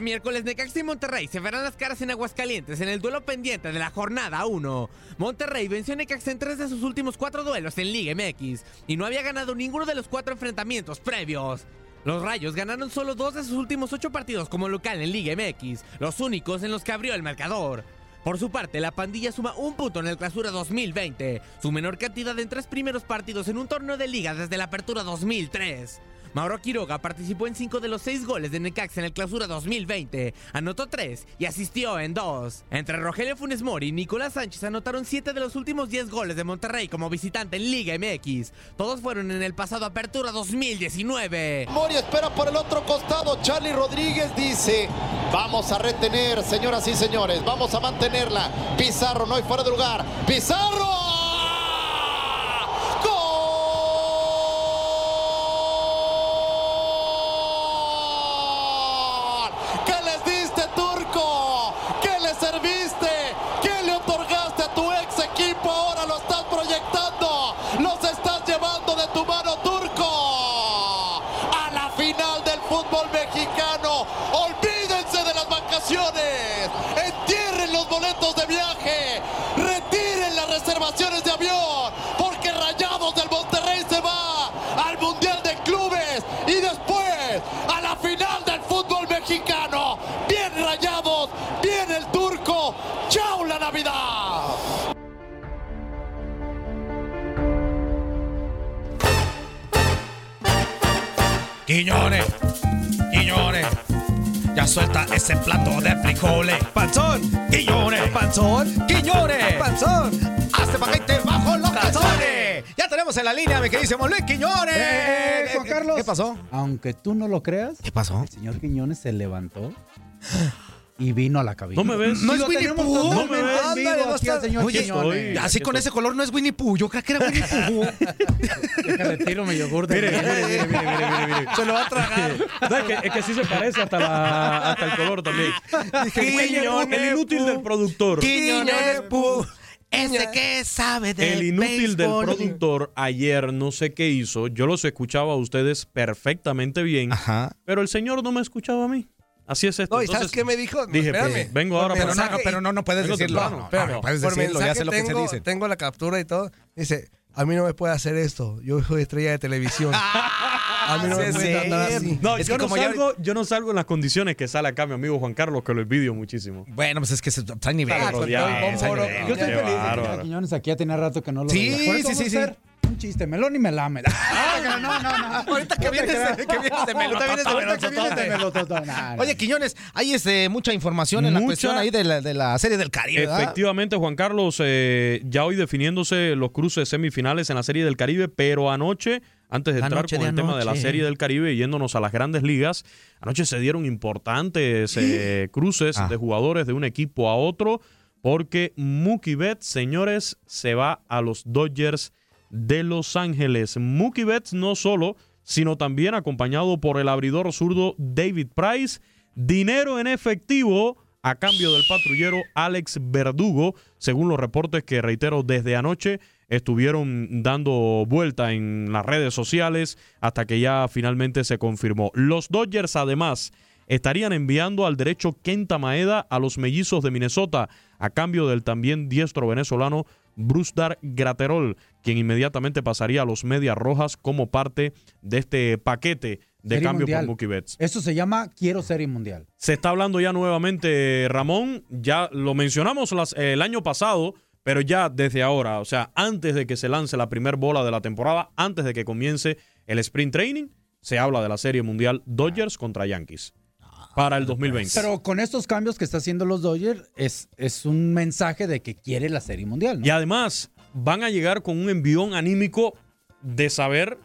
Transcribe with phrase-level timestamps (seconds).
[0.00, 3.70] Este miércoles Necaxa y Monterrey se verán las caras en Aguascalientes en el duelo pendiente
[3.70, 4.88] de la jornada 1.
[5.18, 8.96] Monterrey venció a Necaxa en tres de sus últimos cuatro duelos en Liga MX y
[8.96, 11.66] no había ganado ninguno de los cuatro enfrentamientos previos.
[12.06, 15.84] Los Rayos ganaron solo dos de sus últimos ocho partidos como local en Liga MX,
[15.98, 17.84] los únicos en los que abrió el marcador.
[18.24, 22.38] Por su parte, la pandilla suma un punto en el Clausura 2020, su menor cantidad
[22.38, 26.00] en tres primeros partidos en un torneo de liga desde la Apertura 2003.
[26.34, 30.34] Mauro Quiroga participó en cinco de los seis goles de Necaxa en el Clausura 2020,
[30.52, 32.64] anotó tres y asistió en dos.
[32.70, 36.44] Entre Rogelio Funes Mori y Nicolás Sánchez anotaron siete de los últimos 10 goles de
[36.44, 38.52] Monterrey como visitante en Liga MX.
[38.76, 41.66] Todos fueron en el pasado Apertura 2019.
[41.70, 43.40] Mori espera por el otro costado.
[43.42, 44.88] Charlie Rodríguez dice:
[45.32, 47.44] Vamos a retener, señoras y señores.
[47.44, 48.50] Vamos a mantenerla.
[48.78, 50.04] Pizarro no hay fuera de lugar.
[50.26, 50.88] Pizarro.
[58.20, 59.50] ¡Gol!
[59.86, 61.74] ¿Qué les diste, Turco?
[62.02, 63.10] ¿Qué le serviste?
[63.62, 65.70] ¿Qué le otorgaste a tu ex equipo?
[65.70, 67.54] Ahora lo estás proyectando.
[67.80, 71.22] Los estás llevando de tu mano, Turco.
[71.52, 74.06] A la final del fútbol mexicano.
[74.32, 76.70] Olvídense de las vacaciones.
[104.70, 106.62] Suelta ese plato de frijoles.
[106.72, 107.20] Panzón,
[107.50, 110.12] Quiñones, Panzón, Quiñones, Panzón.
[110.52, 112.64] Hazte pa' que te bajo los calzones.
[112.76, 114.76] Ya tenemos en la línea, mi queridísimo Luis Quiñones.
[114.76, 115.96] Eh, Juan Carlos.
[115.96, 116.38] ¿Qué pasó?
[116.52, 117.78] Aunque tú no lo creas.
[117.82, 118.22] ¿Qué pasó?
[118.22, 119.72] El señor Quiñones se levantó
[121.00, 121.82] y vino a la cabina.
[121.82, 122.20] ¿No me ves?
[122.22, 123.12] No es Winnie Pooh.
[123.14, 123.60] No me ves.
[123.64, 126.76] Ándale, aquí al señor Oye, así con ese color no es Winnie Pooh.
[126.76, 127.86] Yo creo que era Winnie Pooh.
[128.86, 131.46] Déjale, tiro mi yogur de Mire, mire, mire, mire, mire, mire, mire.
[131.56, 132.34] Se lo va a tragar.
[132.70, 135.50] No, es, que, es que sí se parece hasta, la- hasta el color también.
[136.16, 138.20] El inútil del productor.
[139.90, 144.46] Ese que sabe de El inútil del productor ayer no sé qué hizo.
[144.46, 147.10] Yo los escuchaba a ustedes perfectamente bien.
[147.64, 149.08] Pero el señor no me escuchaba a mí.
[149.50, 149.96] Así es esto.
[149.96, 150.86] No, ¿y sabes qué me dijo?
[150.86, 151.30] No, dije, espérame.
[151.32, 153.40] pues, vengo ahora Pero para- no, pero no, no puedes Vengo decirlo.
[153.40, 153.58] temprano.
[153.58, 155.40] No, espérame, No, puedes por decirlo, ya mensaje sé lo que se tengo, dice.
[155.40, 156.50] Tengo la captura y todo.
[156.76, 158.60] Dice, a mí no me puede hacer esto.
[158.62, 159.92] Yo soy estrella de televisión.
[160.82, 161.68] A mí no me Sí, puede sí.
[161.68, 162.18] tratar así.
[162.22, 164.48] No, Es yo, que no como ya- salgo, yo no salgo en las condiciones que
[164.48, 166.64] sale acá mi amigo Juan Carlos, que lo envidio muchísimo.
[166.68, 168.02] Bueno, pues es que se- hay niveles.
[168.02, 168.12] Hay.
[168.12, 168.88] Yo estoy
[169.26, 170.02] Qué feliz de que bárbaro.
[170.02, 171.86] tenga Quiñones aquí ya tenía rato que no lo Sí, veía.
[171.86, 172.69] Por eso sí, vamos sí, a hacer Un
[173.00, 174.02] chiste, melón y melame.
[174.32, 175.52] Ah, no, no, no.
[175.54, 178.84] Ahorita que vienes de- que vienes de melototón.
[179.18, 182.76] Oye, Quiñones, hay este, mucha información en la cuestión ahí de la, de la serie
[182.76, 183.42] del Caribe, ¿verdad?
[183.42, 188.28] Efectivamente, Juan Carlos, eh, ya hoy definiéndose los cruces semifinales en la Serie del Caribe,
[188.28, 190.76] pero anoche, antes de entrar con de el tema de la.
[190.76, 192.84] Serie del Caribe y yéndonos a las grandes ligas,
[193.20, 196.08] anoche se dieron importantes eh, cruces Ah.
[196.08, 197.80] de jugadores de un equipo a otro,
[198.22, 202.12] porque Mookie Betts, señores, se va a los Dodgers
[202.50, 203.76] de Los Ángeles.
[203.78, 209.00] Mookie Betts no solo, sino también acompañado por el abridor zurdo David Price,
[209.34, 215.76] dinero en efectivo a cambio del patrullero Alex Verdugo, según los reportes que reitero desde
[215.76, 222.10] anoche estuvieron dando vuelta en las redes sociales hasta que ya finalmente se confirmó.
[222.14, 223.52] Los Dodgers además
[223.86, 227.68] estarían enviando al derecho Kenta Maeda a los mellizos de Minnesota
[227.98, 230.06] a cambio del también diestro venezolano
[230.36, 234.92] Brusdar Graterol, quien inmediatamente pasaría a los Medias Rojas como parte
[235.22, 237.20] de este paquete de Serie cambio mundial.
[237.22, 237.76] por Mookie Betts.
[237.78, 239.46] Eso se llama Quiero Serie Mundial.
[239.56, 245.08] Se está hablando ya nuevamente, Ramón, ya lo mencionamos las- el año pasado, pero ya
[245.08, 248.50] desde ahora, o sea, antes de que se lance la primer bola de la temporada,
[248.56, 249.56] antes de que comience
[249.86, 250.66] el sprint training,
[251.00, 253.54] se habla de la Serie Mundial Dodgers contra Yankees
[254.20, 254.92] para el 2020.
[254.94, 258.94] Pero con estos cambios que está haciendo los Dodgers, es, es un mensaje de que
[258.94, 260.00] quiere la Serie Mundial.
[260.00, 260.06] ¿no?
[260.06, 262.92] Y además van a llegar con un envión anímico
[263.40, 264.18] de saber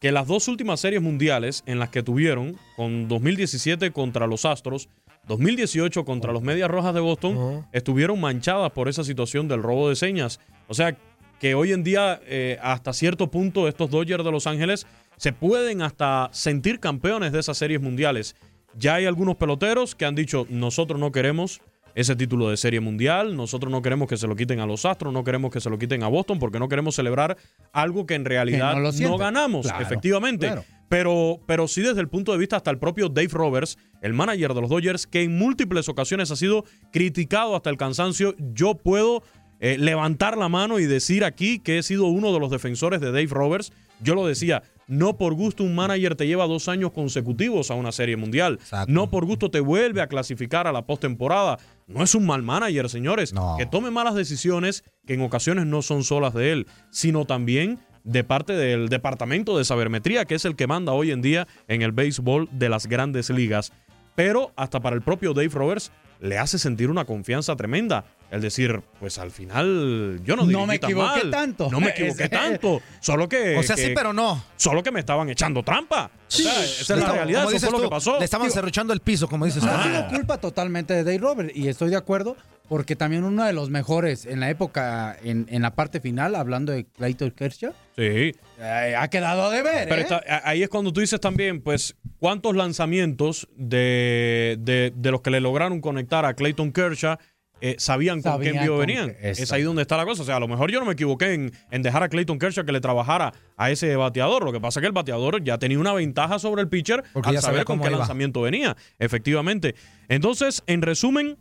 [0.00, 4.90] que las dos últimas series mundiales en las que tuvieron, con 2017 contra los Astros,
[5.26, 9.96] 2018 contra los Medias Rojas de Boston, estuvieron manchadas por esa situación del robo de
[9.96, 10.40] señas.
[10.68, 10.94] O sea,
[11.40, 14.86] que hoy en día, eh, hasta cierto punto, estos Dodgers de Los Ángeles
[15.16, 18.36] se pueden hasta sentir campeones de esas series mundiales.
[18.74, 21.60] Ya hay algunos peloteros que han dicho, nosotros no queremos
[21.94, 25.12] ese título de serie mundial, nosotros no queremos que se lo quiten a los Astros,
[25.12, 27.36] no queremos que se lo quiten a Boston, porque no queremos celebrar
[27.72, 30.46] algo que en realidad no ganamos, Claro, efectivamente.
[30.46, 30.64] claro.
[30.88, 34.54] Pero, pero sí desde el punto de vista hasta el propio Dave Roberts, el manager
[34.54, 39.22] de los Dodgers, que en múltiples ocasiones ha sido criticado hasta el cansancio, yo puedo
[39.60, 43.08] eh, levantar la mano y decir aquí que he sido uno de los defensores de
[43.08, 43.72] Dave Roberts.
[44.00, 47.92] Yo lo decía, no por gusto un manager te lleva dos años consecutivos a una
[47.92, 48.58] serie mundial.
[48.88, 51.58] No por gusto te vuelve a clasificar a la postemporada.
[51.86, 53.32] No es un mal manager, señores.
[53.58, 58.24] Que tome malas decisiones que en ocasiones no son solas de él, sino también de
[58.24, 61.92] parte del departamento de sabermetría, que es el que manda hoy en día en el
[61.92, 63.72] béisbol de las grandes ligas.
[64.14, 68.04] Pero hasta para el propio Dave Roberts le hace sentir una confianza tremenda.
[68.30, 71.30] El decir, pues al final yo no, No me tan equivoqué mal.
[71.30, 71.70] tanto.
[71.70, 72.82] No me equivoqué tanto.
[73.00, 73.56] Solo que.
[73.56, 74.44] O sea, sí, pero no.
[74.56, 76.10] Solo que me estaban echando trampa.
[76.28, 76.46] Sí.
[76.46, 77.42] O sea, esa es la Como realidad.
[77.44, 78.18] Eso dices fue lo tú, que pasó.
[78.18, 79.62] Le estaban cerruchando el piso, como dices.
[79.62, 79.78] No tú.
[79.78, 82.36] ha sido culpa totalmente de Dave Roberts y estoy de acuerdo
[82.68, 86.70] porque también uno de los mejores en la época, en, en la parte final, hablando
[86.72, 88.34] de Clayton Kershaw, Sí.
[88.60, 89.88] eh, ha quedado a deber.
[89.88, 90.02] Pero ¿eh?
[90.02, 95.22] está- a- ahí es cuando tú dices también, pues, cuántos lanzamientos de, de- de los
[95.22, 97.16] que le lograron conectar a Clayton Kershaw
[97.60, 99.16] eh, sabían con qué envío venían.
[99.20, 100.22] Es ahí donde está la cosa.
[100.22, 102.64] O sea, a lo mejor yo no me equivoqué en, en dejar a Clayton Kershaw
[102.64, 104.44] que le trabajara a ese bateador.
[104.44, 107.30] Lo que pasa es que el bateador ya tenía una ventaja sobre el pitcher Porque
[107.30, 107.98] al ya saber con qué iba.
[107.98, 108.76] lanzamiento venía.
[108.98, 109.74] Efectivamente.
[110.08, 111.36] Entonces, en resumen,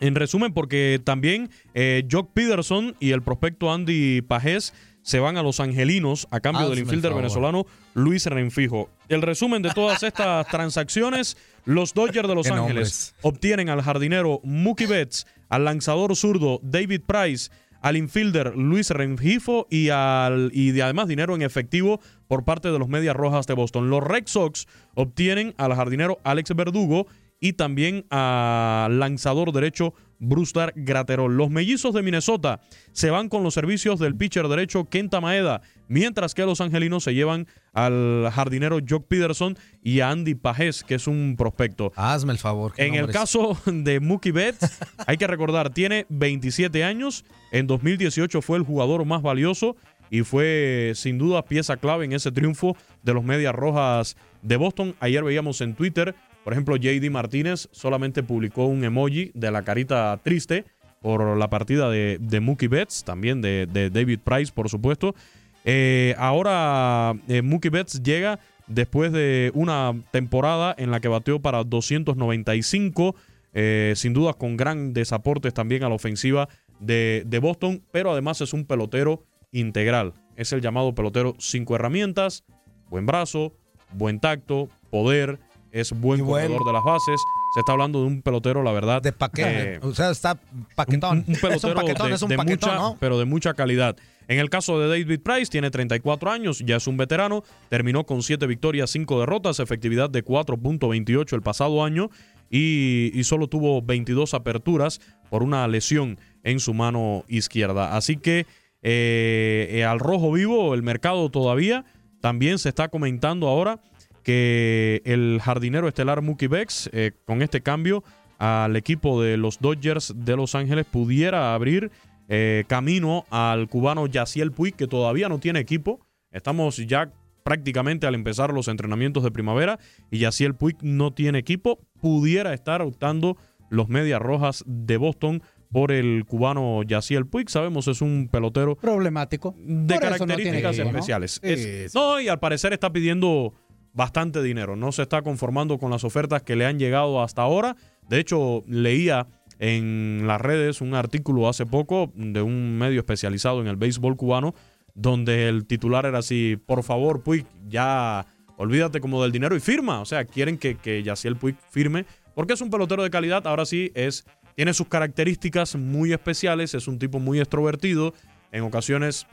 [0.00, 4.74] en resumen, porque también eh, Jock Peterson y el prospecto Andy Pajés
[5.06, 8.90] se van a los Angelinos a cambio Hazme del el infielder venezolano Luis Renfijo.
[9.08, 14.86] El resumen de todas estas transacciones, los Dodgers de Los Ángeles obtienen al jardinero Mookie
[14.86, 17.50] Betts, al lanzador zurdo David Price,
[17.82, 22.78] al infielder Luis Rengifo y, al, y de además dinero en efectivo por parte de
[22.80, 23.88] los Medias Rojas de Boston.
[23.88, 27.06] Los Red Sox obtienen al jardinero Alex Verdugo
[27.40, 31.36] y también al lanzador derecho Brustar Graterol.
[31.36, 32.60] Los mellizos de Minnesota
[32.92, 37.14] se van con los servicios del pitcher derecho Kenta Maeda, mientras que los angelinos se
[37.14, 41.92] llevan al jardinero Jock Peterson y a Andy Pajés, que es un prospecto.
[41.96, 42.72] Hazme el favor.
[42.78, 47.24] En el caso de Mookie Betts, hay que recordar, tiene 27 años.
[47.52, 49.76] En 2018 fue el jugador más valioso
[50.10, 54.94] y fue sin duda pieza clave en ese triunfo de los Medias Rojas de Boston.
[55.00, 56.14] Ayer veíamos en Twitter,
[56.46, 60.64] por ejemplo, JD Martínez solamente publicó un emoji de la carita triste
[61.02, 65.16] por la partida de, Mookie Betts, también de, David Price, por supuesto.
[65.64, 68.38] Eh, ahora eh, Mookie Betts llega
[68.68, 73.16] después de una temporada en la que bateó para 295,
[73.52, 76.48] eh, sin dudas con grandes aportes también a la ofensiva
[76.78, 80.14] de, de Boston, pero además es un pelotero integral.
[80.36, 82.44] Es el llamado pelotero cinco herramientas,
[82.88, 83.52] buen brazo,
[83.94, 85.40] buen tacto, poder,
[85.80, 87.20] es buen corredor de las bases.
[87.54, 89.02] Se está hablando de un pelotero, la verdad.
[89.02, 89.78] De paquete.
[89.82, 90.38] o sea, está
[90.74, 91.24] paquetón.
[91.26, 92.96] Un, pelotero es un paquetón, de, es un de paquetón, mucha, ¿no?
[92.98, 93.96] pero de mucha calidad.
[94.28, 98.22] En el caso de David Price, tiene 34 años, ya es un veterano, terminó con
[98.22, 102.10] 7 victorias, 5 derrotas, efectividad de 4.28 el pasado año
[102.50, 107.96] y, y solo tuvo 22 aperturas por una lesión en su mano izquierda.
[107.96, 108.46] Así que
[108.88, 111.84] eh, eh, al rojo vivo, el mercado todavía,
[112.20, 113.80] también se está comentando ahora
[114.26, 118.02] que el jardinero estelar Mookie Betts, eh, con este cambio
[118.38, 121.92] al equipo de los Dodgers de Los Ángeles, pudiera abrir
[122.28, 126.00] eh, camino al cubano Yaciel Puig, que todavía no tiene equipo.
[126.32, 127.12] Estamos ya
[127.44, 129.78] prácticamente al empezar los entrenamientos de primavera
[130.10, 131.78] y Yaciel Puig no tiene equipo.
[132.00, 133.36] Pudiera estar optando
[133.70, 135.40] los Medias Rojas de Boston
[135.70, 137.48] por el cubano Yaciel Puig.
[137.48, 139.54] Sabemos es un pelotero Problemático.
[139.56, 141.40] de Por no características especiales.
[141.40, 143.54] Sí, no, y al parecer está pidiendo
[143.96, 144.76] bastante dinero.
[144.76, 147.76] No se está conformando con las ofertas que le han llegado hasta ahora.
[148.08, 149.26] De hecho, leía
[149.58, 154.54] en las redes un artículo hace poco de un medio especializado en el béisbol cubano,
[154.94, 158.26] donde el titular era así, por favor, Puig, ya
[158.58, 160.00] olvídate como del dinero y firma.
[160.00, 163.46] O sea, quieren que, que Yaciel Puig firme, porque es un pelotero de calidad.
[163.46, 168.12] Ahora sí, es, tiene sus características muy especiales, es un tipo muy extrovertido.
[168.52, 169.26] En ocasiones,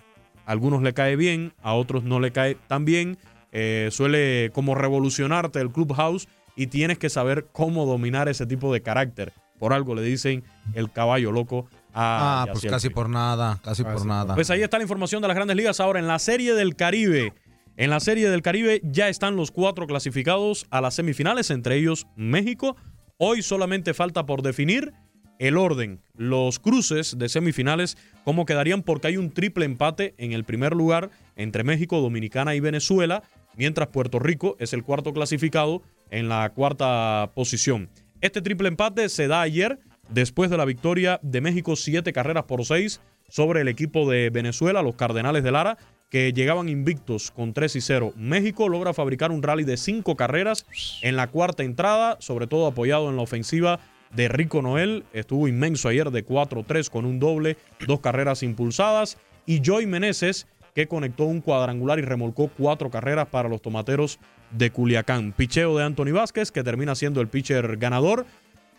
[0.46, 3.17] a algunos le cae bien, a otros no le cae tan bien.
[3.53, 8.81] Eh, suele como revolucionarte el clubhouse y tienes que saber cómo dominar ese tipo de
[8.81, 9.31] carácter.
[9.60, 10.43] Por algo le dicen
[10.74, 14.33] el caballo loco a Ah, pues casi por nada, casi por nada.
[14.33, 15.79] Pues ahí está la información de las grandes ligas.
[15.79, 17.33] Ahora en la Serie del Caribe.
[17.77, 22.07] En la Serie del Caribe ya están los cuatro clasificados a las semifinales, entre ellos
[22.15, 22.75] México.
[23.17, 24.93] Hoy solamente falta por definir
[25.39, 30.43] el orden, los cruces de semifinales, cómo quedarían, porque hay un triple empate en el
[30.43, 33.24] primer lugar entre México, Dominicana y Venezuela,
[33.55, 37.89] mientras Puerto Rico es el cuarto clasificado en la cuarta posición.
[38.22, 39.79] Este triple empate se da ayer
[40.10, 44.81] después de la victoria de México siete carreras por seis sobre el equipo de Venezuela,
[44.81, 45.77] los Cardenales de Lara,
[46.13, 48.13] que llegaban invictos con 3 y 0.
[48.15, 50.67] México logra fabricar un rally de cinco carreras
[51.01, 53.79] en la cuarta entrada, sobre todo apoyado en la ofensiva
[54.13, 55.05] de Rico Noel.
[55.12, 57.57] Estuvo inmenso ayer de 4-3 con un doble,
[57.88, 59.17] dos carreras impulsadas.
[59.48, 64.20] Y Joy Meneses, que conectó un cuadrangular y remolcó cuatro carreras para los tomateros
[64.51, 65.34] de Culiacán.
[65.34, 68.25] Picheo de Anthony Vázquez, que termina siendo el pitcher ganador.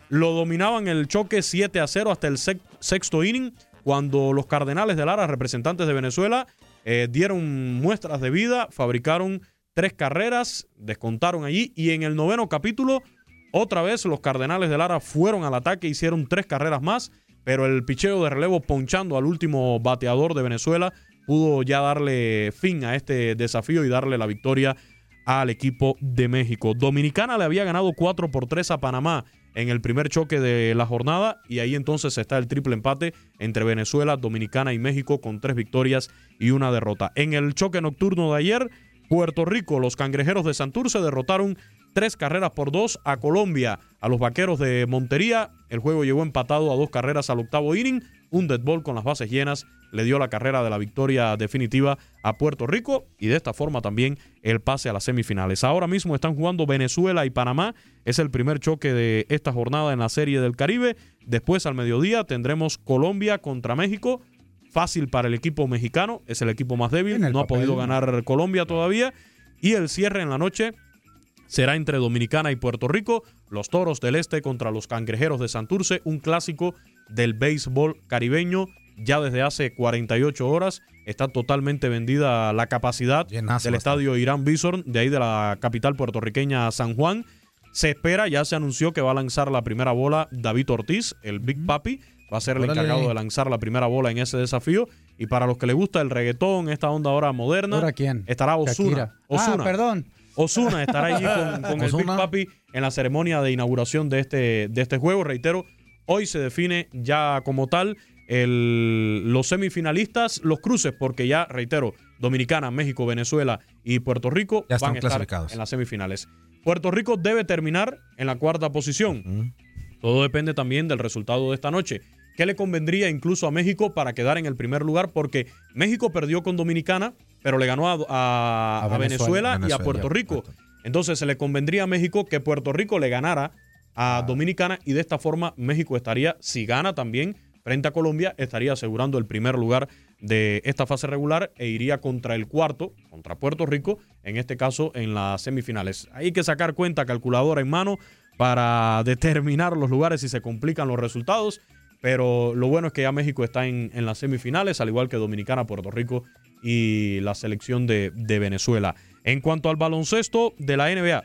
[0.09, 5.05] Lo dominaban el choque 7 a 0 hasta el sexto inning, cuando los Cardenales de
[5.05, 6.47] Lara, representantes de Venezuela,
[6.85, 9.41] eh, dieron muestras de vida, fabricaron
[9.73, 13.03] tres carreras, descontaron allí y en el noveno capítulo,
[13.51, 17.11] otra vez los Cardenales de Lara fueron al ataque, hicieron tres carreras más,
[17.43, 20.93] pero el picheo de relevo ponchando al último bateador de Venezuela
[21.25, 24.75] pudo ya darle fin a este desafío y darle la victoria
[25.25, 26.73] al equipo de México.
[26.75, 30.85] Dominicana le había ganado 4 por 3 a Panamá en el primer choque de la
[30.85, 35.55] jornada y ahí entonces está el triple empate entre Venezuela, Dominicana y México con tres
[35.55, 37.11] victorias y una derrota.
[37.15, 38.69] En el choque nocturno de ayer,
[39.09, 41.57] Puerto Rico, los cangrejeros de Santurce derrotaron
[41.93, 45.51] tres carreras por dos a Colombia, a los vaqueros de Montería.
[45.69, 48.03] El juego llegó empatado a dos carreras al octavo inning.
[48.29, 51.97] Un dead ball con las bases llenas le dio la carrera de la victoria definitiva
[52.21, 55.63] a Puerto Rico y de esta forma también el pase a las semifinales.
[55.63, 57.75] Ahora mismo están jugando Venezuela y Panamá.
[58.03, 60.97] Es el primer choque de esta jornada en la Serie del Caribe.
[61.25, 64.21] Después al mediodía tendremos Colombia contra México.
[64.71, 68.65] Fácil para el equipo mexicano, es el equipo más débil, no ha podido ganar Colombia
[68.65, 69.13] todavía.
[69.61, 70.73] Y el cierre en la noche
[71.47, 76.01] será entre Dominicana y Puerto Rico, los Toros del Este contra los Cangrejeros de Santurce,
[76.03, 76.75] un clásico
[77.09, 78.67] del béisbol caribeño.
[78.97, 84.99] Ya desde hace 48 horas está totalmente vendida la capacidad del estadio Irán Bison, de
[84.99, 87.25] ahí de la capital puertorriqueña San Juan.
[87.73, 91.39] Se espera, ya se anunció que va a lanzar la primera bola David Ortiz, el
[91.39, 91.99] Big Papi.
[92.33, 92.79] Va a ser el Órale.
[92.81, 94.87] encargado de lanzar la primera bola en ese desafío.
[95.17, 98.23] Y para los que les gusta el reggaetón, esta onda ahora moderna, ¿Ahora quién?
[98.27, 98.89] estará Osuna.
[98.89, 99.13] Shakira.
[99.29, 100.05] Ah, perdón.
[100.35, 102.05] Osuna estará allí con, con el Big.
[102.07, 105.23] Papi en la ceremonia de inauguración de este, de este juego.
[105.23, 105.65] Reitero,
[106.05, 107.97] hoy se define ya como tal
[108.27, 114.75] el- los semifinalistas, los cruces, porque ya, reitero, Dominicana, México, Venezuela y Puerto Rico Ya
[114.77, 115.51] están van a estar clasificados.
[115.53, 116.27] en las semifinales.
[116.63, 119.53] Puerto Rico debe terminar en la cuarta posición.
[120.01, 122.01] Todo depende también del resultado de esta noche.
[122.37, 125.11] ¿Qué le convendría incluso a México para quedar en el primer lugar?
[125.13, 129.71] Porque México perdió con Dominicana, pero le ganó a, a- A a Venezuela, Venezuela, y
[129.71, 130.43] a Puerto Rico.
[130.83, 133.51] Entonces se le convendría a México que Puerto Rico le ganara
[133.95, 138.73] a Dominicana y de esta forma México estaría, si gana también frente a Colombia, estaría
[138.73, 139.87] asegurando el primer lugar
[140.21, 144.91] de esta fase regular e iría contra el cuarto, contra Puerto Rico, en este caso
[144.93, 146.07] en las semifinales.
[146.13, 147.97] Hay que sacar cuenta, calculadora en mano,
[148.37, 151.61] para determinar los lugares si se complican los resultados.
[152.01, 155.17] Pero lo bueno es que ya México está en, en las semifinales, al igual que
[155.17, 156.23] Dominicana, Puerto Rico
[156.61, 158.95] y la selección de, de Venezuela.
[159.23, 161.23] En cuanto al baloncesto de la NBA,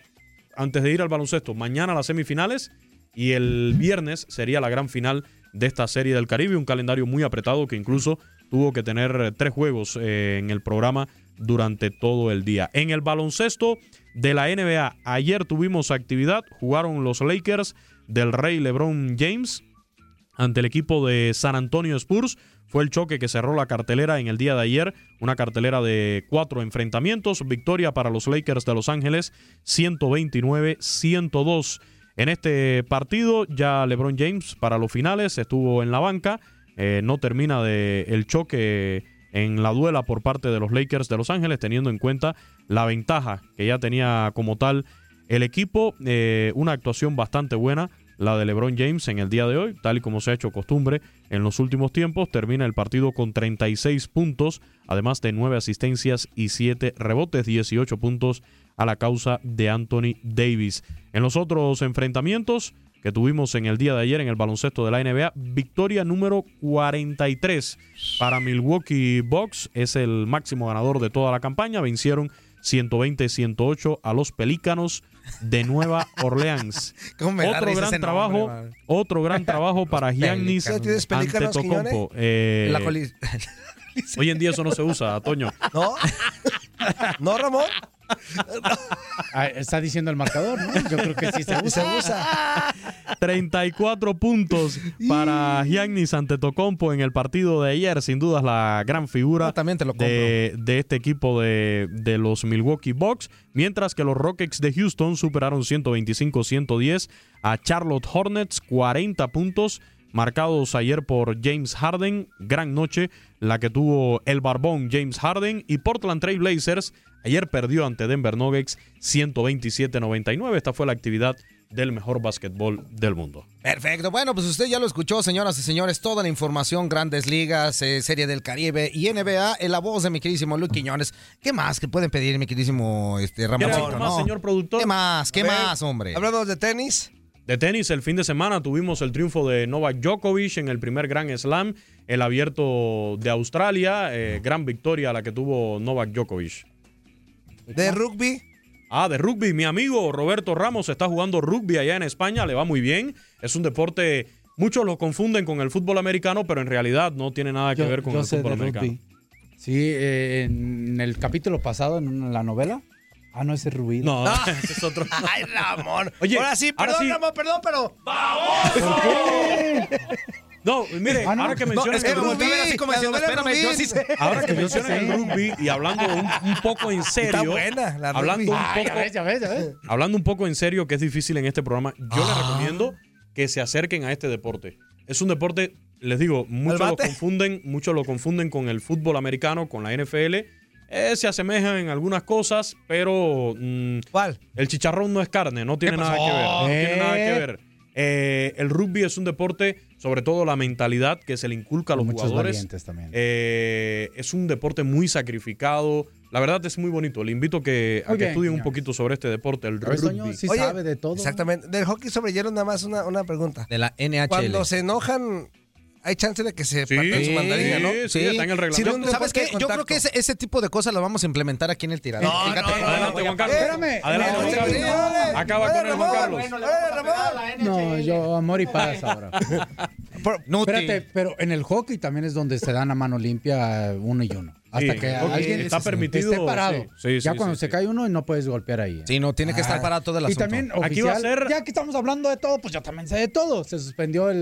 [0.56, 2.70] antes de ir al baloncesto, mañana las semifinales
[3.14, 7.22] y el viernes sería la gran final de esta serie del Caribe, un calendario muy
[7.22, 8.18] apretado que incluso
[8.50, 12.70] tuvo que tener eh, tres juegos eh, en el programa durante todo el día.
[12.72, 13.78] En el baloncesto
[14.14, 17.74] de la NBA, ayer tuvimos actividad, jugaron los Lakers
[18.06, 19.62] del Rey LeBron James
[20.40, 22.38] ante el equipo de San Antonio Spurs.
[22.66, 26.24] Fue el choque que cerró la cartelera en el día de ayer, una cartelera de
[26.30, 27.46] cuatro enfrentamientos.
[27.46, 29.34] Victoria para los Lakers de Los Ángeles,
[29.66, 31.82] 129-102.
[32.16, 36.40] En este partido ya LeBron James para los finales estuvo en la banca.
[36.78, 41.18] Eh, no termina de el choque en la duela por parte de los Lakers de
[41.18, 42.34] Los Ángeles, teniendo en cuenta
[42.66, 44.86] la ventaja que ya tenía como tal
[45.28, 45.94] el equipo.
[46.04, 47.90] Eh, una actuación bastante buena
[48.20, 50.50] la de LeBron James en el día de hoy, tal y como se ha hecho
[50.50, 51.00] costumbre
[51.30, 52.30] en los últimos tiempos.
[52.30, 58.42] Termina el partido con 36 puntos, además de 9 asistencias y 7 rebotes, 18 puntos
[58.76, 60.84] a la causa de Anthony Davis.
[61.14, 64.90] En los otros enfrentamientos que tuvimos en el día de ayer en el baloncesto de
[64.90, 67.78] la NBA, victoria número 43
[68.18, 72.30] para Milwaukee Bucks, es el máximo ganador de toda la campaña, vencieron
[72.62, 75.02] 120-108 a los Pelícanos
[75.40, 76.94] de Nueva Orleans.
[77.18, 80.82] ¿Cómo me da otro gran trabajo, nombre, otro gran trabajo para Giannis Pelícanos.
[80.82, 82.10] ¿Tienes Pelícanos, Antetokounmpo.
[82.14, 82.80] Eh, La
[84.18, 85.52] hoy en día eso no se usa, Toño.
[85.72, 85.94] ¿No?
[87.18, 87.64] ¿No, Ramón?
[89.32, 90.74] Ah, está diciendo el marcador, ¿no?
[90.88, 91.84] Yo creo que sí se usa.
[91.84, 92.74] Se usa.
[93.20, 98.02] 34 puntos para Giannis Antetokounmpo en el partido de ayer.
[98.02, 103.30] Sin duda la gran figura de, de este equipo de, de los Milwaukee Bucks.
[103.52, 107.08] Mientras que los Rockets de Houston superaron 125-110
[107.42, 108.60] a Charlotte Hornets.
[108.60, 109.80] 40 puntos
[110.12, 112.28] marcados ayer por James Harden.
[112.38, 115.64] Gran noche la que tuvo el barbón James Harden.
[115.66, 116.92] Y Portland Trail Blazers
[117.24, 120.56] ayer perdió ante Denver Nuggets 127-99.
[120.56, 121.36] Esta fue la actividad
[121.70, 123.46] del mejor básquetbol del mundo.
[123.62, 124.10] Perfecto.
[124.10, 126.00] Bueno, pues usted ya lo escuchó, señoras y señores.
[126.00, 130.10] Toda la información, grandes ligas, eh, Serie del Caribe y NBA, en la voz de
[130.10, 131.14] mi queridísimo Luke Quiñones.
[131.40, 134.18] ¿Qué más que pueden pedir, mi queridísimo este, algo más, no?
[134.18, 134.80] señor productor?
[134.80, 135.30] ¿Qué más?
[135.30, 136.14] ¿Qué ver, más, hombre?
[136.16, 137.12] Hablamos de tenis.
[137.50, 141.08] De tenis, el fin de semana tuvimos el triunfo de Novak Djokovic en el primer
[141.08, 141.74] Grand Slam,
[142.06, 144.10] el abierto de Australia.
[144.16, 146.64] eh, gran victoria la que tuvo Novak Djokovic.
[147.66, 148.40] De rugby.
[148.88, 149.52] Ah, de rugby.
[149.52, 153.16] Mi amigo Roberto Ramos está jugando rugby allá en España, le va muy bien.
[153.42, 157.52] Es un deporte, muchos lo confunden con el fútbol americano, pero en realidad no tiene
[157.52, 158.86] nada que Yo- ver con yo el sé fútbol de americano.
[158.86, 159.00] rugby.
[159.56, 162.80] Sí, eh, en el capítulo pasado, en la novela.
[163.32, 164.00] Ah, no, ese es Rubí.
[164.00, 165.06] No, ese es otro.
[165.10, 166.12] Ay, Ramón.
[166.20, 167.12] Oye, ahora sí, ahora perdón, sí.
[167.12, 167.96] Ramón, perdón, pero.
[170.62, 171.42] No, mire, Ah, no.
[171.44, 174.06] ahora que No, mencionan es que el rugby, así como diciendo, espérame, yo sí sé.
[174.18, 177.98] ahora que Yo mencionan el rugby y hablando un, un poco en serio, Está buena
[177.98, 178.48] la hablando rugby.
[178.50, 179.68] un Ah, ya poco, ves, ya ves, ya ves.
[179.88, 182.42] hablando un poco en serio, que es difícil en este programa, yo les Ah.
[182.46, 182.94] recomiendo
[183.34, 184.76] que se acerquen a este deporte.
[185.06, 189.66] Es un deporte, les digo, muchos lo confunden, muchos lo confunden con el fútbol americano,
[189.68, 190.44] con la NFL.
[190.90, 194.38] Eh, se asemejan en algunas cosas, pero mm, ¿Cuál?
[194.56, 196.44] el chicharrón no es carne, no tiene nada que ver.
[196.44, 197.60] No tiene nada que ver.
[197.94, 201.96] Eh, el rugby es un deporte, sobre todo la mentalidad que se le inculca a
[201.96, 202.66] los Muchos jugadores.
[202.84, 203.10] también.
[203.12, 206.06] Eh, es un deporte muy sacrificado.
[206.30, 207.24] La verdad es muy bonito.
[207.24, 210.02] Le invito que, a que bien, estudien un poquito sobre este deporte, el ¿Ya ves,
[210.02, 210.34] rugby.
[210.34, 211.14] Sí Oye, sabe de todo.
[211.14, 211.66] Exactamente.
[211.68, 213.66] Del hockey sobre hielo, nada más una, una pregunta.
[213.68, 214.28] De la NHL.
[214.28, 215.48] Cuando se enojan,
[216.02, 217.90] hay chance de que se Sí, partan su mandarina, ¿no?
[218.08, 219.04] sí, está en el reglamento.
[219.06, 219.48] Sí, ¿Sabes qué?
[219.58, 222.00] Yo creo que ese, ese tipo de cosas las vamos a implementar aquí en el
[222.00, 222.28] tirador.
[222.32, 222.70] No, Fíjate.
[222.70, 223.56] no, no, Adelante, Juan Carlos.
[223.56, 224.00] Espérame.
[224.02, 225.34] Adelante, Juan Carlos.
[225.34, 226.12] Acaba con él, Juan.
[226.12, 226.44] Carlos.
[227.58, 229.30] No, yo amor y paz ahora.
[230.12, 234.30] Espérate, pero en el hockey también es donde se dan a mano limpia uno y
[234.34, 234.54] uno.
[234.72, 236.84] Hasta Sí, que alguien está esté permitido, parado.
[236.96, 237.70] sí, sí, ya sí, cuando sí, se sí.
[237.72, 239.00] cae uno no puedes golpear ahí.
[239.00, 239.04] ¿eh?
[239.04, 239.82] Sí, no, tiene que estar Ah.
[239.82, 240.40] parado todo el Y asunto.
[240.40, 243.08] también Aquí va a oficial, ser- ya que estamos hablando de todo, pues yo también
[243.08, 243.64] sé de todo.
[243.64, 244.38] Se suspendió el,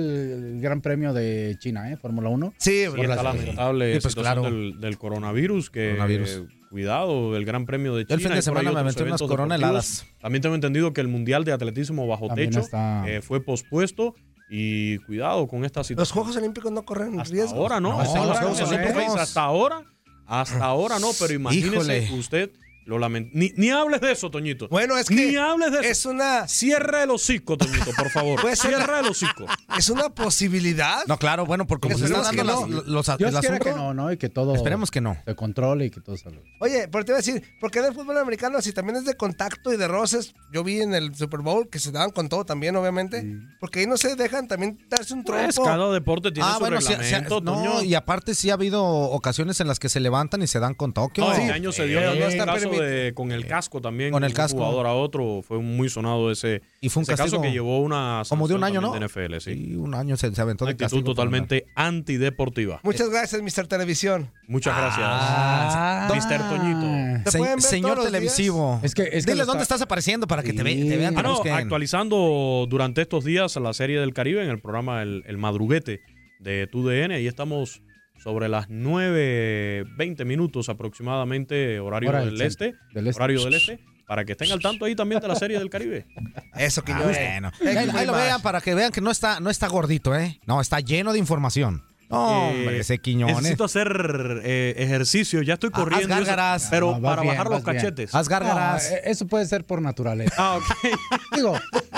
[0.56, 1.96] el Gran Premio de China, ¿eh?
[1.96, 2.52] Fórmula 1.
[2.58, 4.42] Sí, Sí, por está la- lamentable Sí, pues, claro.
[4.42, 6.28] del, del coronavirus, que Coronavirus.
[6.30, 8.14] eh, cuidado, el Gran Premio de Yo China.
[8.16, 10.04] el fin de y semana me aventé unas corona heladas.
[10.20, 14.14] También tengo entendido que el Mundial de Atletismo bajo También techo está- eh, fue pospuesto
[14.50, 15.98] y cuidado con esta situación.
[16.00, 17.56] Los Juegos Olímpicos no corren Hasta riesgo.
[17.56, 17.90] ahora, ¿no?
[17.92, 19.16] No, Hasta los ahora, Juegos no, Olímpicos.
[19.16, 19.82] hasta ahora,
[20.28, 22.12] Hasta ahora no, pero imagínese Híjole.
[22.12, 22.50] usted
[22.88, 23.30] lo lamento.
[23.34, 24.66] Ni, ni hables de eso, Toñito.
[24.68, 25.88] Bueno, es que Ni hables de eso.
[25.88, 28.40] es una Cierra el hocico, Toñito, por favor.
[28.40, 29.46] Puede ser- Cierra el hocico.
[29.76, 31.04] es una posibilidad.
[31.06, 32.82] No, claro, bueno, por como se está Esperemos dando no.
[32.82, 34.10] las- los, Dios el quiera asunto, que no, ¿no?
[34.12, 35.16] Y que todo Esperemos que no.
[35.26, 36.40] se controle y que todo salga.
[36.60, 39.04] Oye, pero te iba a decir, ¿por qué en el fútbol americano, si también es
[39.04, 42.28] de contacto y de roces, yo vi en el Super Bowl que se daban con
[42.28, 43.24] todo también, obviamente,
[43.60, 45.44] porque ahí no se dejan también darse un trompo.
[45.54, 48.54] Pues, cada deporte tiene Ah, su bueno, sí, sí, reglamento, no, y aparte sí ha
[48.54, 51.24] habido ocasiones en las que se levantan y se dan con Tokio.
[51.24, 52.46] No, este año se dio Eh, no está
[52.80, 54.10] de, con el casco también.
[54.12, 54.58] Con el un casco.
[54.58, 55.42] jugador a otro.
[55.46, 58.64] Fue muy sonado ese, Y fue un ese caso que llevó una como de un
[58.64, 58.92] año, ¿no?
[58.92, 59.50] de NFL, sí.
[59.72, 62.80] Y un año se, se aventó Una de actitud totalmente antideportiva.
[62.82, 63.66] Muchas gracias, Mr.
[63.66, 64.30] Televisión.
[64.46, 65.06] Muchas gracias.
[65.08, 66.48] Ah, Mr.
[66.48, 67.22] Toñito.
[67.24, 68.80] ¿Te Se- pueden ver señor todos los televisivo.
[68.82, 70.88] Es que, es que Dile lo dónde está- estás apareciendo para que te, ve- Sí.
[70.88, 71.52] te vean, te Ah, no, busquen.
[71.54, 76.00] actualizando durante estos días la serie del Caribe en el programa El, El Madruguete
[76.40, 77.12] de TUDN.
[77.12, 77.82] Ahí estamos
[78.18, 83.18] sobre las 9.20 minutos aproximadamente, horario Hora del, del este, del este.
[83.22, 83.80] Horario del este.
[84.06, 86.06] Para que estén al tanto ahí también de la serie del Caribe.
[86.56, 87.04] Eso que Ah, yo.
[87.08, 87.52] bueno.
[87.60, 90.40] Ahí, ahí lo vean para que vean que no está, no está gordito, ¿eh?
[90.46, 91.84] No, está lleno de información.
[92.10, 93.36] No, hombre, Eh, ese Quiñones.
[93.36, 95.42] Necesito hacer eh, ejercicio.
[95.42, 96.06] Ya estoy haz corriendo.
[96.14, 96.68] eso, gárgaras.
[96.70, 97.76] pero No, para bien, bajar los bien.
[97.76, 98.14] cachetes.
[98.14, 98.88] Haz gárgaras.
[98.90, 100.34] No, eh, eso puede ser por naturaleza.
[100.38, 100.64] Ah, ok.
[101.36, 101.54] Digo,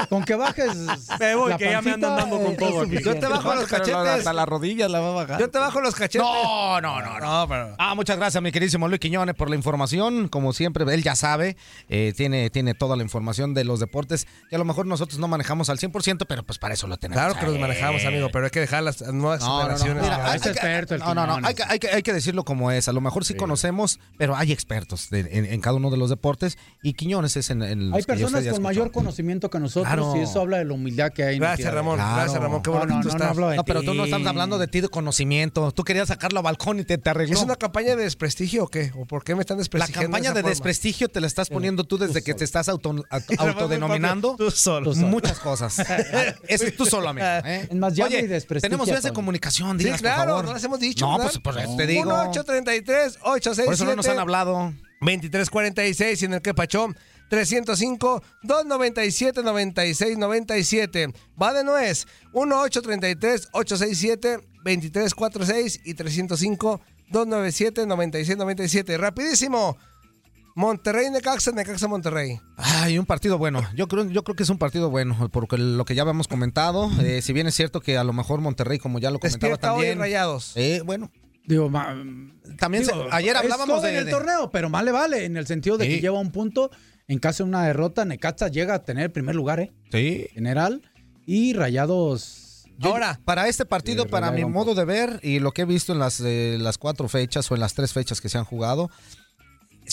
[0.08, 0.74] con que bajes.
[1.18, 2.98] Me voy, la que ya me andan dando con eh, todo aquí.
[3.04, 3.94] Yo te bajo los cachetes.
[3.94, 5.40] Hasta la rodilla la va a bajar.
[5.40, 6.20] Yo te bajo los cachetes.
[6.22, 7.40] No, no, no, no.
[7.40, 7.74] No, pero.
[7.78, 10.28] Ah, muchas gracias, mi queridísimo Luis Quiñones, por la información.
[10.28, 11.56] Como siempre, él ya sabe,
[11.88, 15.28] eh, tiene, tiene toda la información de los deportes que a lo mejor nosotros no
[15.28, 17.22] manejamos al 100%, pero pues para eso lo tenemos.
[17.22, 19.62] Claro que los manejamos, amigo, pero hay que dejar las nuevas No, no, no.
[19.78, 19.99] generaciones.
[20.02, 21.46] Mira, que- hay es que- experto el no, no, no.
[21.46, 22.88] Hay que, hay, que, hay que decirlo como es.
[22.88, 26.10] A lo mejor sí, conocemos, pero hay expertos de- en, en cada uno de los
[26.10, 26.58] deportes.
[26.82, 28.60] Y Quiñones es en, en los Hay ya personas ya con escuchó.
[28.62, 30.16] mayor conocimiento que nosotros Claro.
[30.16, 31.38] y eso habla de la humildad que hay.
[31.38, 31.96] Gracias, Ramón.
[31.96, 32.16] Claro.
[32.16, 32.62] Gracias, Ramón.
[32.62, 33.20] Qué bueno No, que no, tú estás.
[33.22, 35.72] no hablo de No, pero tú no estás hablando de ti de conocimiento.
[35.72, 37.34] Tú querías sacarlo a balcón y te, te arregló.
[37.36, 38.92] ¿Es una campaña de desprestigio o qué?
[38.96, 40.06] ¿O por qué me están La desprestigiando?
[40.06, 43.04] campaña esa de desprestigio te la estás poniendo tú desde que te estás auto-
[43.38, 44.94] autodenominando Tú solo.
[44.94, 45.78] muchas cosas.
[46.48, 47.26] Eso es tú solo, amigo.
[47.44, 47.68] ¿eh?
[47.70, 50.44] Es más, llama Oye, tenemos vías de comunicación, Sí, digas, por claro, favor.
[50.46, 51.06] no las hemos dicho.
[51.06, 51.30] No, ¿verdad?
[51.32, 52.04] pues por eso te digo.
[52.04, 54.72] 1833 867 Por eso no nos han hablado.
[55.00, 56.96] 2346 y en el que pachón
[57.30, 61.12] 305 297 96 97.
[61.40, 68.98] Va de nuez 1833 867 2346 y 305 297 96 97.
[68.98, 69.76] Rapidísimo.
[70.60, 72.38] Monterrey Necaxa, Necaxa Monterrey.
[72.58, 73.62] Ay, un partido bueno.
[73.74, 76.90] Yo creo, yo creo que es un partido bueno, porque lo que ya habíamos comentado,
[77.00, 79.72] eh, si bien es cierto que a lo mejor Monterrey, como ya lo comentaba Despierta
[79.72, 79.98] hoy también.
[79.98, 80.52] Rayados.
[80.56, 81.10] eh, bueno,
[81.46, 81.96] Digo, ma-
[82.58, 85.78] también se- ayer hablábamos de, el de- torneo, pero más le vale en el sentido
[85.78, 85.94] de Sí.
[85.96, 86.70] que lleva un punto.
[87.08, 89.72] En caso de una derrota, Necaxa llega a tener el primer lugar, ¿eh?
[89.90, 90.26] Sí.
[90.34, 90.82] General.
[91.26, 92.66] Y Rayados.
[92.82, 95.98] Ahora, Para este partido, para mi modo de ver y lo que he visto en
[95.98, 98.90] las, eh, las cuatro fechas o en las tres fechas que se han jugado,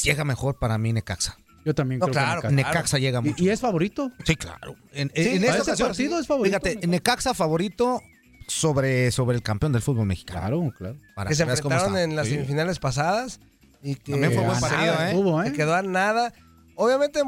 [0.04, 1.38] llega mejor para mí Necaxa.
[1.66, 2.74] Yo también No, creo claro, que Necaxa.
[2.74, 3.44] Necaxa llega mucho.
[3.44, 4.12] ¿Y, y es favorito?
[4.24, 4.76] Sí, claro.
[4.94, 6.88] En, Sí, en esta ocasión, partido es favorito, Fíjate, Necaxa.
[6.90, 8.02] Necaxa favorito
[8.48, 10.40] sobre, sobre el campeón del fútbol mexicano.
[10.40, 10.96] Claro, claro.
[11.16, 12.34] Para que se enfrentaron en las Sí.
[12.36, 13.40] semifinales pasadas
[13.84, 15.16] y que También fue buen partido, nada, ¿eh?
[15.16, 15.54] Hubo, Se ¿eh?
[15.54, 16.34] quedó a nada.
[16.76, 17.22] Obviamente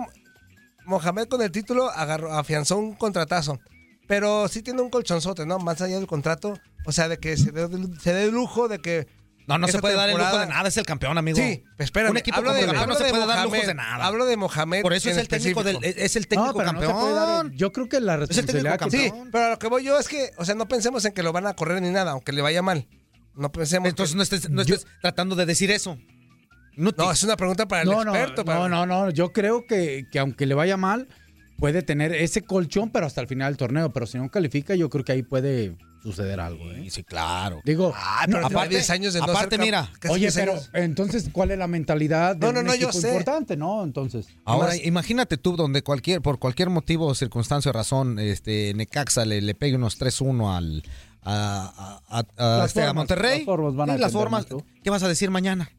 [0.85, 3.59] Mohamed con el título agarró, afianzó un contratazo,
[4.07, 5.59] pero sí tiene un colchonzote, ¿no?
[5.59, 7.67] Más allá del contrato, o sea, de que se dé,
[7.99, 9.07] se dé el lujo de que
[9.49, 11.37] No, no se puede dar el lujo de nada, es el campeón, amigo.
[11.37, 12.11] Sí, espérame.
[12.11, 13.67] Un equipo hablo como de, el campeón hablo no se de puede dar lujos Mohamed,
[13.67, 14.05] de nada.
[14.05, 14.81] Hablo de Mohamed.
[14.83, 16.97] Por eso en es el técnico del, es el técnico No, pero no se puede
[16.97, 17.15] campeón.
[17.15, 19.23] dar el- yo creo que la el técnico responsabilidad que campeón.
[19.25, 21.23] Sí, pero a lo que voy yo es que, o sea, no pensemos en que
[21.23, 22.87] lo van a correr ni nada, aunque le vaya mal.
[23.35, 23.89] No pensemos.
[23.89, 25.97] Entonces que- no estés, no estés tratando de decir eso.
[26.75, 28.45] No, no, es una pregunta para el No, no, experto.
[28.45, 29.09] para- no, no, no.
[29.09, 31.07] Yo creo que, que aunque le vaya mal,
[31.57, 33.91] puede tener ese colchón, pero hasta el final del torneo.
[33.91, 36.71] Pero si no califica, yo creo que ahí puede suceder algo.
[36.71, 36.87] ¿eh?
[36.89, 37.61] Sí, claro.
[37.65, 40.51] Digo, Ah, pero no, aparte- 10 años de no aparte, ser mira, Oye, 10 pero
[40.53, 40.69] años.
[40.73, 43.07] entonces, ¿cuál es la mentalidad de No, no, no, yo sé.
[43.09, 43.57] importante?
[43.57, 44.27] No, entonces.
[44.45, 49.41] Ahora, Más- imagínate tú donde cualquier, por cualquier motivo, circunstancia o razón, este, Necaxa le,
[49.41, 50.83] le pegue unos 3-1 al
[51.21, 53.39] a, a- a- a- este, a Monterrey.
[53.39, 54.45] las formas van a las formas.
[54.83, 55.69] ¿Qué vas a decir mañana?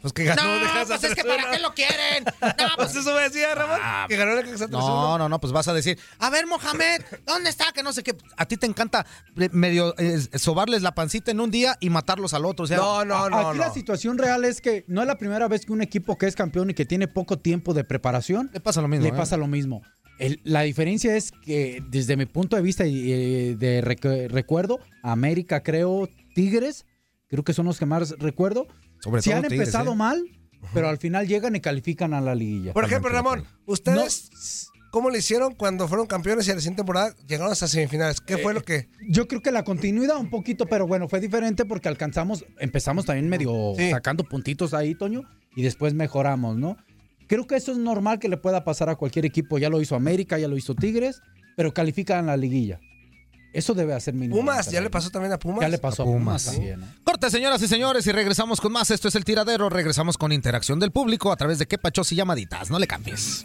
[0.00, 1.26] Pues que ganó de No, casa pues es que 3-1.
[1.26, 2.24] ¿para qué lo quieren?
[2.40, 3.78] No, Pues eso me decía Ramón.
[4.08, 4.70] que ganó de casa 3-1.
[4.70, 7.66] No, no, no, pues vas a decir, a ver, Mohamed, ¿dónde está?
[7.74, 8.16] Que no sé qué.
[8.36, 9.04] A ti te encanta
[9.36, 12.64] eh, medio eh, sobarles la pancita en un día y matarlos al otro.
[12.64, 13.38] O sea, No, no, no.
[13.48, 13.64] Aquí no.
[13.64, 16.36] la situación real es que no es la primera vez que un equipo que es
[16.36, 19.02] campeón y que tiene poco tiempo de preparación le pasa lo mismo.
[19.04, 19.16] le ¿eh?
[19.16, 19.82] pasa lo mismo.
[20.20, 24.78] El- la diferencia es que desde mi punto de vista y eh, de recu- recuerdo,
[25.02, 26.86] América creo, Tigres,
[27.28, 28.66] creo que son los que más recuerdo,
[29.00, 29.96] Sobre si todo han Tigres, empezado ¿eh?
[29.96, 30.24] mal,
[30.74, 32.72] pero al final llegan y califican a la liguilla.
[32.72, 37.14] Por ejemplo, Ramón, ustedes cómo le hicieron cuando fueron campeones y a la siguiente temporada
[37.26, 38.20] llegaron hasta semifinales.
[38.20, 38.88] ¿Qué Eh, fue lo que...?
[39.08, 43.28] Yo creo que la continuidad un poquito, pero bueno, fue diferente porque alcanzamos, empezamos también
[43.28, 45.22] medio sacando puntitos ahí, Toño,
[45.54, 46.76] y después mejoramos, ¿no?
[47.26, 49.58] Creo que eso es normal que le pueda pasar a cualquier equipo.
[49.58, 51.20] Ya lo hizo América, ya lo hizo Tigres,
[51.56, 52.80] pero califican la liguilla.
[53.52, 54.36] Eso debe hacer mínimo.
[54.36, 55.60] Pumas, ya le pasó también a Pumas.
[55.60, 56.50] Ya le pasó a Pumas, sí.
[56.52, 56.80] también.
[56.80, 56.86] ¿no?
[57.04, 58.90] Corte, señoras y señores, y regresamos con más.
[58.90, 59.68] Esto es El Tiradero.
[59.68, 62.70] Regresamos con interacción del público a través de qué pachos y llamaditas.
[62.70, 63.44] No le cambies.